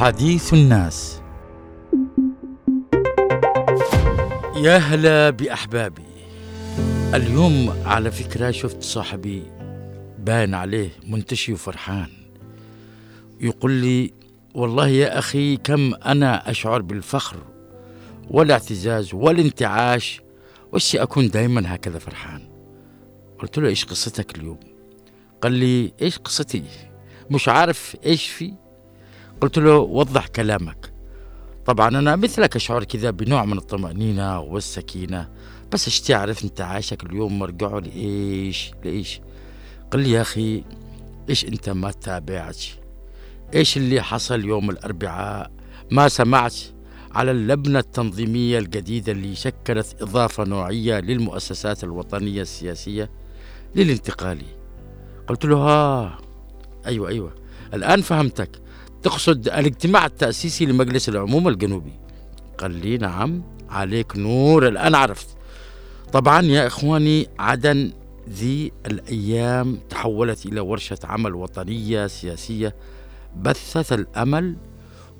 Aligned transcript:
حديث 0.00 0.54
الناس. 0.54 1.22
يا 4.56 4.76
هلا 4.76 5.30
بأحبابي. 5.30 6.02
اليوم 7.14 7.82
على 7.84 8.10
فكرة 8.10 8.50
شفت 8.50 8.82
صاحبي 8.82 9.42
باين 10.18 10.54
عليه 10.54 10.90
منتشي 11.06 11.52
وفرحان. 11.52 12.08
يقول 13.40 13.72
لي 13.72 14.12
والله 14.54 14.88
يا 14.88 15.18
أخي 15.18 15.56
كم 15.56 15.94
أنا 15.94 16.50
أشعر 16.50 16.82
بالفخر 16.82 17.36
والاعتزاز 18.30 19.14
والانتعاش 19.14 20.20
وشي 20.72 21.02
أكون 21.02 21.28
دايما 21.28 21.74
هكذا 21.74 21.98
فرحان. 21.98 22.48
قلت 23.38 23.58
له 23.58 23.68
إيش 23.68 23.84
قصتك 23.84 24.38
اليوم؟ 24.38 24.60
قال 25.42 25.52
لي 25.52 25.92
إيش 26.02 26.18
قصتي؟ 26.18 26.64
مش 27.30 27.48
عارف 27.48 27.96
إيش 28.06 28.28
في 28.28 28.54
قلت 29.40 29.58
له 29.58 29.78
وضح 29.78 30.26
كلامك. 30.26 30.92
طبعا 31.66 31.88
أنا 31.88 32.16
مثلك 32.16 32.56
أشعر 32.56 32.84
كذا 32.84 33.10
بنوع 33.10 33.44
من 33.44 33.58
الطمأنينة 33.58 34.40
والسكينة 34.40 35.28
بس 35.72 35.86
إيش 35.86 36.00
تعرف 36.00 36.44
أنت 36.44 36.60
عايشك 36.60 37.04
اليوم 37.04 37.38
مرجعه 37.38 37.78
لإيش؟ 37.78 38.70
لإيش؟ 38.84 39.20
قال 39.90 40.02
لي 40.02 40.10
يا 40.10 40.20
أخي 40.20 40.64
إيش 41.28 41.44
أنت 41.44 41.70
ما 41.70 41.90
تابعتش 41.90 42.74
إيش 43.54 43.76
اللي 43.76 44.02
حصل 44.02 44.44
يوم 44.44 44.70
الأربعاء؟ 44.70 45.50
ما 45.90 46.08
سمعت 46.08 46.54
على 47.12 47.30
اللبنة 47.30 47.78
التنظيمية 47.78 48.58
الجديدة 48.58 49.12
اللي 49.12 49.34
شكلت 49.34 49.96
إضافة 50.02 50.44
نوعية 50.44 51.00
للمؤسسات 51.00 51.84
الوطنية 51.84 52.42
السياسية 52.42 53.10
للانتقالي 53.74 54.46
قلت 55.28 55.44
له 55.44 55.56
ها 55.56 56.18
أيوة 56.86 57.08
أيوة. 57.08 57.34
الآن 57.74 58.00
فهمتك. 58.02 58.50
تقصد 59.02 59.48
الاجتماع 59.48 60.06
التأسيسي 60.06 60.66
لمجلس 60.66 61.08
العموم 61.08 61.48
الجنوبي. 61.48 61.92
قال 62.58 62.70
لي 62.70 62.98
نعم 62.98 63.42
عليك 63.68 64.16
نور 64.16 64.68
الآن 64.68 64.94
عرفت. 64.94 65.28
طبعا 66.12 66.42
يا 66.42 66.66
إخواني 66.66 67.26
عدن 67.38 67.92
ذي 68.28 68.72
الأيام 68.86 69.78
تحولت 69.90 70.46
إلى 70.46 70.60
ورشة 70.60 70.98
عمل 71.04 71.34
وطنية 71.34 72.06
سياسية 72.06 72.74
بثت 73.36 73.92
الأمل 73.92 74.56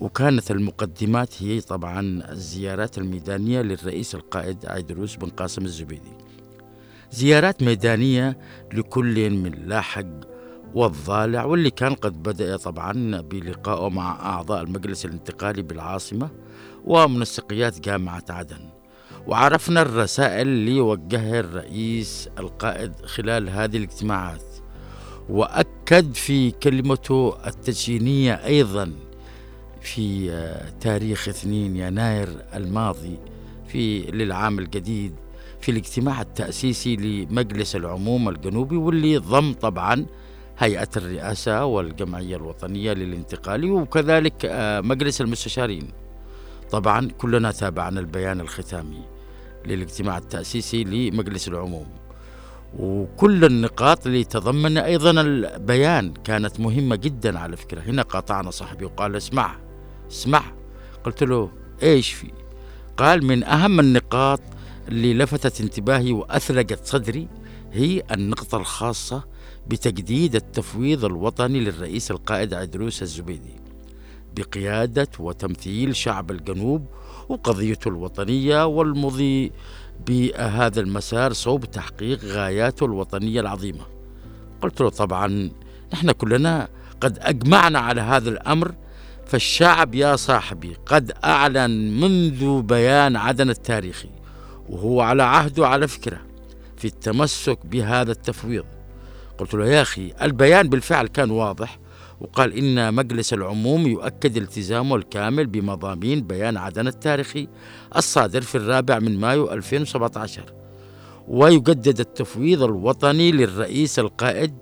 وكانت 0.01 0.51
المقدمات 0.51 1.43
هي 1.43 1.61
طبعا 1.61 2.23
الزيارات 2.33 2.99
الميدانية 2.99 3.63
للرئيس 3.63 4.15
القائد 4.15 4.67
عيدروس 4.67 5.17
بن 5.17 5.29
قاسم 5.29 5.65
الزبيدي. 5.65 6.13
زيارات 7.13 7.63
ميدانية 7.63 8.39
لكل 8.73 9.31
من 9.31 9.53
لاحق 9.67 10.30
والضالع 10.75 11.45
واللي 11.45 11.71
كان 11.71 11.95
قد 11.95 12.23
بدأ 12.23 12.57
طبعا 12.57 13.21
بلقائه 13.21 13.89
مع 13.89 14.35
أعضاء 14.35 14.63
المجلس 14.63 15.05
الانتقالي 15.05 15.63
بالعاصمة 15.63 16.31
ومنسقيات 16.85 17.81
جامعة 17.81 18.25
عدن. 18.31 18.71
وعرفنا 19.27 19.83
الرسائل 19.83 20.49
اللي 20.49 20.81
وجهها 20.81 21.41
الرئيس 21.41 22.29
القائد 22.39 22.93
خلال 23.05 23.49
هذه 23.49 23.77
الاجتماعات. 23.77 24.43
وأكد 25.29 26.15
في 26.15 26.51
كلمته 26.51 27.37
التدشينية 27.47 28.33
أيضا 28.33 28.93
في 29.81 30.31
تاريخ 30.81 31.29
2 31.29 31.77
يناير 31.77 32.29
الماضي 32.55 33.19
في 33.69 34.03
للعام 34.03 34.59
الجديد 34.59 35.15
في 35.61 35.71
الاجتماع 35.71 36.21
التأسيسي 36.21 36.97
لمجلس 36.97 37.77
العموم 37.77 38.29
الجنوبي 38.29 38.77
واللي 38.77 39.17
ضم 39.17 39.53
طبعا 39.53 40.07
هيئة 40.61 40.89
الرئاسة 40.97 41.65
والجمعية 41.65 42.37
الوطنية 42.37 42.93
للانتقال 42.93 43.71
وكذلك 43.71 44.35
مجلس 44.85 45.21
المستشارين. 45.21 45.91
طبعا 46.71 47.09
كلنا 47.19 47.53
تابعنا 47.53 48.01
البيان 48.01 48.41
الختامي 48.41 49.03
للاجتماع 49.67 50.19
التأسيسي 50.19 50.85
لمجلس 50.85 51.49
العموم. 51.49 51.87
وكل 52.79 53.45
النقاط 53.45 54.07
اللي 54.07 54.25
تضمن 54.25 54.79
أيضا 54.79 55.11
البيان 55.11 56.13
كانت 56.13 56.61
مهمة 56.61 56.97
جدا 56.97 57.39
على 57.39 57.57
فكرة. 57.57 57.81
هنا 57.81 58.03
قاطعنا 58.03 58.51
صاحبي 58.51 58.85
وقال 58.85 59.17
اسمع 59.17 59.57
اسمع. 60.11 60.43
قلت 61.05 61.23
له 61.23 61.51
إيش 61.83 62.13
في؟ 62.13 62.33
قال 62.97 63.25
من 63.25 63.45
أهم 63.45 63.81
النقاط 63.81 64.41
اللي 64.89 65.15
لفتت 65.15 65.61
انتباهي 65.61 66.13
وأثلجت 66.13 66.87
صدري 66.87 67.29
هي 67.73 68.03
النقطة 68.11 68.59
الخاصة 68.59 69.30
بتجديد 69.69 70.35
التفويض 70.35 71.05
الوطني 71.05 71.61
للرئيس 71.61 72.11
القائد 72.11 72.55
عدروس 72.55 73.03
الزبيدي 73.03 73.61
بقيادة 74.37 75.09
وتمثيل 75.19 75.97
شعب 75.97 76.31
الجنوب 76.31 76.87
وقضيته 77.29 77.89
الوطنية 77.89 78.67
والمضي 78.67 79.53
بهذا 80.07 80.81
المسار 80.81 81.33
صوب 81.33 81.65
تحقيق 81.65 82.25
غاياته 82.25 82.87
الوطنية 82.87 83.41
العظيمة. 83.41 83.87
قلت 84.63 84.81
له 84.81 84.89
طبعا 84.89 85.51
نحن 85.93 86.11
كلنا 86.11 86.69
قد 87.01 87.19
أجمعنا 87.21 87.79
على 87.79 88.01
هذا 88.01 88.31
الأمر 88.31 88.75
فالشعب 89.27 89.95
يا 89.95 90.17
صاحبي 90.17 90.77
قد 90.87 91.13
أعلن 91.25 92.01
منذ 92.01 92.63
بيان 92.63 93.17
عدن 93.17 93.51
التاريخي 93.51 94.09
وهو 94.69 95.01
على 95.01 95.23
عهده 95.23 95.69
على 95.69 95.89
فكرة 95.89 96.21
في 96.77 96.85
التمسك 96.85 97.67
بهذا 97.67 98.13
التفويض. 98.13 98.65
قلت 99.41 99.55
له 99.55 99.67
يا 99.67 99.83
أخي 99.83 100.13
البيان 100.23 100.69
بالفعل 100.69 101.07
كان 101.07 101.31
واضح 101.31 101.79
وقال 102.21 102.53
إن 102.59 102.95
مجلس 102.95 103.33
العموم 103.33 103.87
يؤكد 103.87 104.37
التزامه 104.37 104.97
الكامل 104.97 105.47
بمضامين 105.47 106.21
بيان 106.21 106.57
عدن 106.57 106.87
التاريخي 106.87 107.49
الصادر 107.97 108.41
في 108.41 108.55
الرابع 108.55 108.99
من 108.99 109.21
مايو 109.21 109.53
2017 109.53 110.43
ويجدد 111.29 112.01
التفويض 112.01 112.63
الوطني 112.63 113.33
للرئيس 113.33 113.99
القائد 113.99 114.55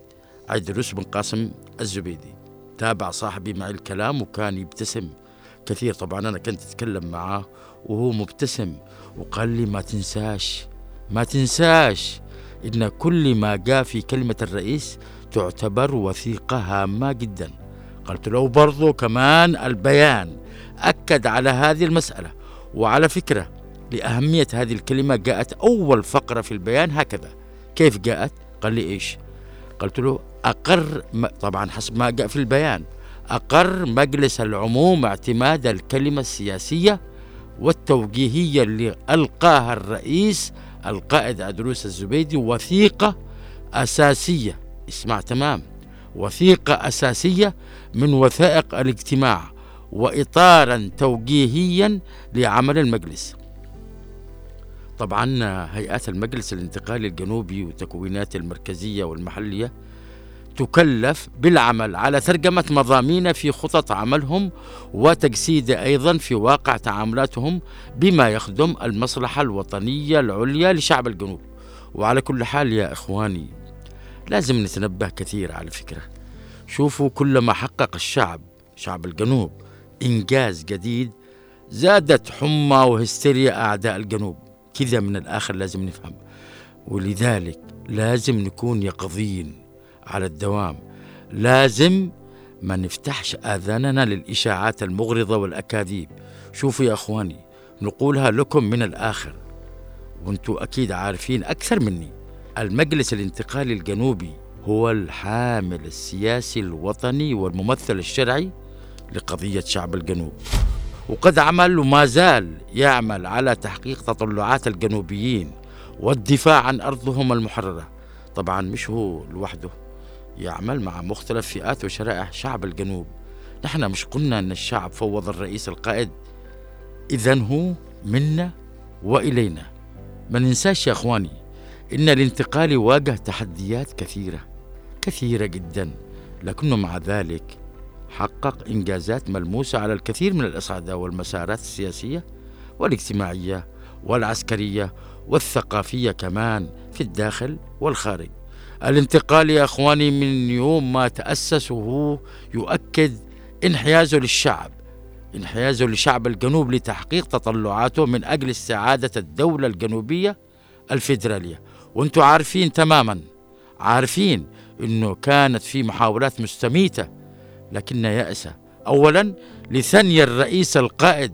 عيدروس 0.49 0.93
بن 0.93 1.03
قاسم 1.03 1.51
الزبيدي. 1.81 2.35
تابع 2.79 3.11
صاحبي 3.11 3.53
معي 3.53 3.71
الكلام 3.71 4.23
وكان 4.23 4.59
يبتسم 4.59 5.09
كثير. 5.67 5.95
طبعا 5.95 6.21
أنا 6.29 6.39
كنت 6.39 6.63
أتكلم 6.63 7.11
معاه 7.11 7.45
وهو 7.87 8.13
مبتسم 8.13 8.77
وقال 9.19 9.49
لي 9.49 9.67
ما 9.67 9.81
تنساش 9.81 10.67
ما 11.11 11.25
تنساش 11.25 12.21
إن 12.65 12.89
كل 12.89 13.35
ما 13.35 13.57
جاء 13.57 13.83
في 13.83 14.01
كلمة 14.01 14.37
الرئيس 14.43 14.99
تعتبر 15.33 15.95
وثيقة 15.95 16.57
هامة 16.57 17.13
جدا 17.13 17.51
قلت 18.05 18.29
له 18.29 18.49
برضو 18.49 18.93
كمان 18.93 19.57
البيان 19.57 20.37
أكد 20.79 21.27
على 21.27 21.51
هذه 21.51 21.85
المسألة 21.85 22.31
وعلى 22.75 23.09
فكرة 23.09 23.49
لأهمية 23.93 24.47
هذه 24.55 24.73
الكلمة 24.73 25.17
جاءت 25.17 25.53
أول 25.53 26.03
فقرة 26.03 26.41
في 26.41 26.53
البيان 26.53 26.91
هكذا 26.91 27.31
كيف 27.77 27.99
جاءت؟ 27.99 28.33
قال 28.61 28.73
لي 28.73 28.83
إيش؟ 28.83 29.19
قلت 29.79 29.99
له 29.99 30.19
أقر 30.45 31.03
طبعا 31.41 31.71
حسب 31.71 31.97
ما 31.99 32.11
جاء 32.11 32.27
في 32.27 32.37
البيان 32.37 32.85
أقر 33.31 33.87
مجلس 33.87 34.41
العموم 34.41 35.05
اعتماد 35.05 35.67
الكلمة 35.67 36.21
السياسية 36.21 37.01
والتوجيهية 37.61 38.63
اللي 38.63 38.95
ألقاها 39.11 39.73
الرئيس 39.73 40.53
القائد 40.87 41.41
عدروس 41.41 41.87
الزبيدي 41.87 42.37
وثيقة 42.37 43.17
أساسية 43.75 44.59
اسمع 44.89 45.21
تمام 45.21 45.63
وثيقة 46.17 46.73
أساسية 46.75 47.55
من 47.95 48.13
وثائق 48.13 48.75
الاجتماع 48.75 49.53
وإطارا 49.93 50.91
توجيهيا 50.99 52.01
لعمل 52.35 52.79
المجلس. 52.79 53.37
طبعا 54.99 55.27
هيئات 55.73 56.09
المجلس 56.09 56.53
الانتقالي 56.53 57.07
الجنوبي 57.07 57.65
وتكويناته 57.65 58.37
المركزية 58.37 59.05
والمحلية 59.05 59.73
تكلف 60.59 61.29
بالعمل 61.41 61.97
على 61.97 62.21
ترجمة 62.21 62.65
مضامين 62.71 63.33
في 63.33 63.53
خطط 63.53 63.93
عملهم 63.93 64.51
وتجسيد 64.95 65.71
أيضا 65.71 66.19
في 66.19 66.35
واقع 66.35 66.77
تعاملاتهم 66.77 67.61
بما 67.97 68.29
يخدم 68.29 68.75
المصلحة 68.83 69.43
الوطنية 69.43 70.21
العليا 70.21 70.73
لشعب 70.73 71.07
الجنوب. 71.07 71.41
وعلى 71.95 72.21
كل 72.21 72.45
حال 72.45 72.73
يا 72.73 72.93
إخواني 72.93 73.47
لازم 74.29 74.65
نتنبه 74.65 75.09
كثير 75.09 75.53
على 75.53 75.71
فكرة 75.71 76.03
شوفوا 76.67 77.09
كلما 77.09 77.53
حقق 77.53 77.95
الشعب 77.95 78.41
شعب 78.77 79.07
الجنوب 79.07 79.53
إنجاز 80.03 80.65
جديد 80.65 81.11
زادت 81.71 82.31
حمى 82.31 82.77
وهستيريا 82.77 83.65
أعداء 83.65 83.97
الجنوب. 83.97 84.37
كذا 84.75 85.01
من 85.01 85.17
الآخر 85.17 85.55
لازم 85.55 85.83
نفهم. 85.83 86.15
ولذلك 86.87 87.61
لازم 87.89 88.39
نكون 88.39 88.83
يقظين. 88.83 89.68
على 90.09 90.27
الدوام. 90.27 90.77
لازم 91.33 92.11
ما 92.63 92.77
نفتحش 92.77 93.37
آذاننا 93.45 94.05
للإشاعات 94.05 94.83
المغرضة 94.83 95.37
والأكاذيب. 95.37 96.09
شوفوا 96.53 96.87
يا 96.87 96.93
أخواني 96.93 97.37
نقولها 97.83 98.31
لكم 98.31 98.65
من 98.65 98.83
الآخر. 98.83 99.35
وأنتوا 100.25 100.63
أكيد 100.63 100.93
عارفين 100.93 101.45
أكثر 101.45 101.81
مني. 101.81 102.13
المجلس 102.59 103.13
الانتقالي 103.13 103.73
الجنوبي 103.73 104.31
هو 104.65 104.91
الحامل 104.91 105.85
السياسي 105.85 106.61
الوطني 106.61 107.35
والممثل 107.35 107.99
الشرعي 107.99 108.51
لقضية 109.13 109.61
شعب 109.61 109.95
الجنوب. 109.95 110.33
وقد 111.09 111.39
عمل 111.39 111.79
وما 111.79 112.05
زال 112.05 112.57
يعمل 112.75 113.27
على 113.27 113.55
تحقيق 113.55 114.03
تطلعات 114.03 114.67
الجنوبيين 114.67 115.51
والدفاع 116.01 116.61
عن 116.61 116.81
أرضهم 116.81 117.33
المحررة. 117.33 117.89
طبعا 118.35 118.61
مش 118.61 118.91
هو 118.91 119.25
لوحده. 119.25 119.71
يعمل 120.39 120.81
مع 120.81 121.03
مختلف 121.03 121.47
فئات 121.47 121.85
وشرائح 121.85 122.33
شعب 122.33 122.65
الجنوب. 122.65 123.07
نحن 123.65 123.91
مش 123.91 124.05
قلنا 124.05 124.39
أن 124.39 124.51
الشعب 124.51 124.93
فوض 124.93 125.29
الرئيس 125.29 125.69
القائد. 125.69 126.11
إذا 127.11 127.35
هو 127.35 127.73
منا 128.05 128.51
وإلينا. 129.03 129.67
ما 130.31 130.39
ننساش 130.39 130.87
يا 130.87 130.93
أخواني 130.93 131.31
إن 131.93 132.09
الانتقال 132.09 132.77
واجه 132.77 133.11
تحديات 133.11 133.93
كثيرة 133.93 134.41
كثيرة 135.03 135.47
جدا. 135.47 135.91
لكنه 136.43 136.77
مع 136.77 136.99
ذلك 136.99 137.59
حقق 138.09 138.69
إنجازات 138.69 139.31
ملموسة 139.31 139.79
على 139.79 139.93
الكثير 139.93 140.35
من 140.35 140.45
الإصعدة 140.45 140.97
والمسارات 140.97 141.59
السياسية 141.59 142.25
والاجتماعية 142.79 143.69
والعسكرية 144.05 144.95
والثقافية 145.29 146.11
كمان 146.11 146.69
في 146.93 147.01
الداخل 147.01 147.59
والخارج. 147.81 148.38
الانتقال 148.85 149.51
يا 149.51 149.65
أخواني 149.65 150.11
من 150.11 150.51
يوم 150.51 150.93
ما 150.93 151.09
تأسس 151.09 151.71
وهو 151.71 152.19
يؤكد 152.55 153.17
انحيازه 153.65 154.19
للشعب 154.19 154.71
انحيازه 155.35 155.87
لشعب 155.87 156.27
الجنوب 156.27 156.73
لتحقيق 156.73 157.27
تطلعاته 157.27 158.07
من 158.07 158.25
أجل 158.25 158.51
استعادة 158.51 159.11
الدولة 159.17 159.67
الجنوبية 159.67 160.39
الفيدرالية. 160.93 161.61
وأنتم 161.95 162.23
عارفين 162.23 162.73
تماما 162.73 163.21
عارفين 163.81 164.47
إنه 164.81 165.15
كانت 165.15 165.63
في 165.63 165.83
محاولات 165.83 166.41
مستميتة 166.41 167.09
لكن 167.73 168.05
يأس 168.05 168.49
أولا 168.87 169.35
لثني 169.71 170.23
الرئيس 170.23 170.77
القائد 170.77 171.33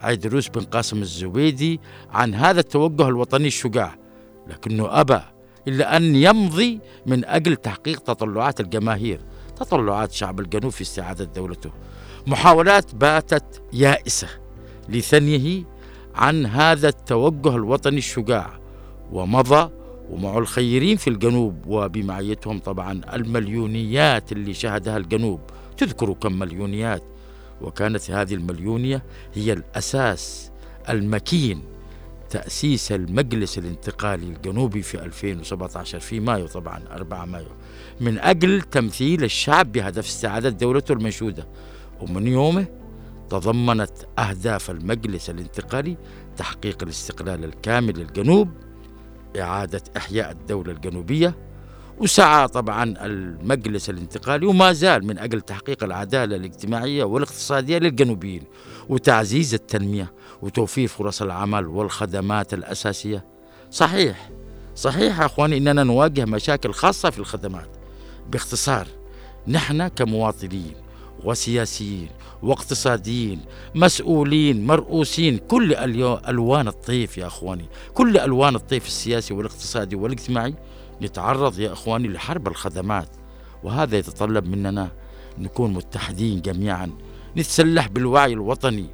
عيدروس 0.00 0.48
بن 0.48 0.60
قاسم 0.60 1.02
الزبيدي 1.02 1.80
عن 2.10 2.34
هذا 2.34 2.60
التوجه 2.60 3.08
الوطني 3.08 3.46
الشجاع 3.46 3.98
لكنه 4.46 5.00
أبى 5.00 5.20
إلا 5.68 5.96
أن 5.96 6.16
يمضي 6.16 6.80
من 7.06 7.24
أجل 7.24 7.56
تحقيق 7.56 8.00
تطلعات 8.00 8.60
الجماهير 8.60 9.20
تطلعات 9.56 10.12
شعب 10.12 10.40
الجنوب 10.40 10.72
في 10.72 10.82
استعادة 10.82 11.24
دولته. 11.24 11.70
محاولات 12.26 12.94
باتت 12.94 13.62
يائسة 13.72 14.28
لثنيه 14.88 15.64
عن 16.14 16.46
هذا 16.46 16.88
التوجه 16.88 17.56
الوطني 17.56 17.98
الشجاع 17.98 18.60
ومضى 19.12 19.70
ومع 20.10 20.38
الخيرين 20.38 20.96
في 20.96 21.10
الجنوب 21.10 21.66
وبمعيتهم 21.66 22.58
طبعا 22.58 23.00
المليونيات 23.14 24.32
اللي 24.32 24.54
شهدها 24.54 24.96
الجنوب. 24.96 25.40
تذكروا 25.76 26.14
كم 26.14 26.38
مليونيات؟ 26.38 27.02
وكانت 27.60 28.10
هذه 28.10 28.34
المليونية 28.34 29.02
هي 29.34 29.52
الأساس 29.52 30.50
المكين 30.88 31.62
تأسيس 32.30 32.92
المجلس 32.92 33.58
الانتقالي 33.58 34.26
الجنوبي 34.26 34.82
في 34.82 35.04
2017 35.04 36.00
في 36.00 36.20
مايو 36.20 36.46
طبعا 36.46 36.82
4 36.90 37.24
مايو. 37.24 37.48
من 38.00 38.18
أجل 38.18 38.62
تمثيل 38.62 39.24
الشعب 39.24 39.72
بهدف 39.72 40.06
استعادة 40.06 40.48
دولته 40.48 40.92
المنشودة. 40.92 41.48
ومن 42.00 42.26
يومه 42.26 42.66
تضمنت 43.30 43.90
أهداف 44.18 44.70
المجلس 44.70 45.30
الانتقالي 45.30 45.96
تحقيق 46.36 46.82
الاستقلال 46.82 47.44
الكامل 47.44 47.98
للجنوب 47.98 48.48
إعادة 49.40 49.82
إحياء 49.96 50.30
الدولة 50.30 50.72
الجنوبية 50.72 51.34
وسعى 52.00 52.48
طبعا 52.48 52.94
المجلس 53.06 53.90
الانتقالي 53.90 54.46
وما 54.46 54.72
زال 54.72 55.06
من 55.06 55.18
أجل 55.18 55.40
تحقيق 55.40 55.84
العدالة 55.84 56.36
الاجتماعية 56.36 57.04
والاقتصادية 57.04 57.78
للجنوبيين 57.78 58.42
وتعزيز 58.88 59.54
التنمية 59.54 60.12
وتوفير 60.42 60.88
فرص 60.88 61.22
العمل 61.22 61.66
والخدمات 61.66 62.54
الأساسية. 62.54 63.24
صحيح 63.70 64.30
صحيح 64.76 65.20
أخواني 65.20 65.56
إننا 65.56 65.84
نواجه 65.84 66.24
مشاكل 66.24 66.72
خاصة 66.72 67.10
في 67.10 67.18
الخدمات. 67.18 67.68
باختصار 68.30 68.86
نحن 69.48 69.88
كمواطنين 69.88 70.74
وسياسيين 71.24 72.08
واقتصاديين 72.42 73.40
مسؤولين 73.74 74.66
مرؤوسين 74.66 75.38
كل 75.38 75.74
ألوان 76.28 76.68
الطيف 76.68 77.18
يا 77.18 77.26
أخواني 77.26 77.64
كل 77.94 78.18
ألوان 78.18 78.54
الطيف 78.54 78.86
السياسي 78.86 79.34
والاقتصادي 79.34 79.96
والاجتماعي 79.96 80.54
نتعرض 81.02 81.58
يا 81.58 81.72
أخواني 81.72 82.08
لحرب 82.08 82.48
الخدمات 82.48 83.08
وهذا 83.62 83.98
يتطلب 83.98 84.46
مننا 84.46 84.90
نكون 85.38 85.72
متحدين 85.72 86.40
جميعا 86.40 86.90
نتسلح 87.36 87.88
بالوعي 87.88 88.32
الوطني 88.32 88.86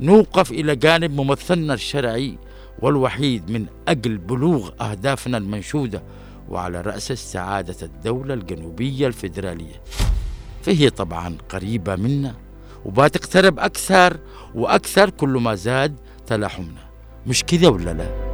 نوقف 0.00 0.50
إلى 0.50 0.76
جانب 0.76 1.20
ممثلنا 1.20 1.74
الشرعي 1.74 2.38
والوحيد 2.78 3.50
من 3.50 3.66
أجل 3.88 4.18
بلوغ 4.18 4.70
أهدافنا 4.80 5.38
المنشودة 5.38 6.02
وعلى 6.48 6.80
رأس 6.80 7.10
استعادة 7.12 7.76
الدولة 7.82 8.34
الجنوبية 8.34 9.06
الفيدرالية 9.06 9.82
فهي 10.62 10.90
طبعا 10.90 11.36
قريبة 11.48 11.96
منا 11.96 12.34
وبتقترب 12.84 13.58
أكثر 13.58 14.16
وأكثر 14.54 15.10
كل 15.10 15.28
ما 15.28 15.54
زاد 15.54 15.96
تلاحمنا 16.26 16.84
مش 17.26 17.44
كذا 17.44 17.68
ولا 17.68 17.90
لا؟ 17.92 18.33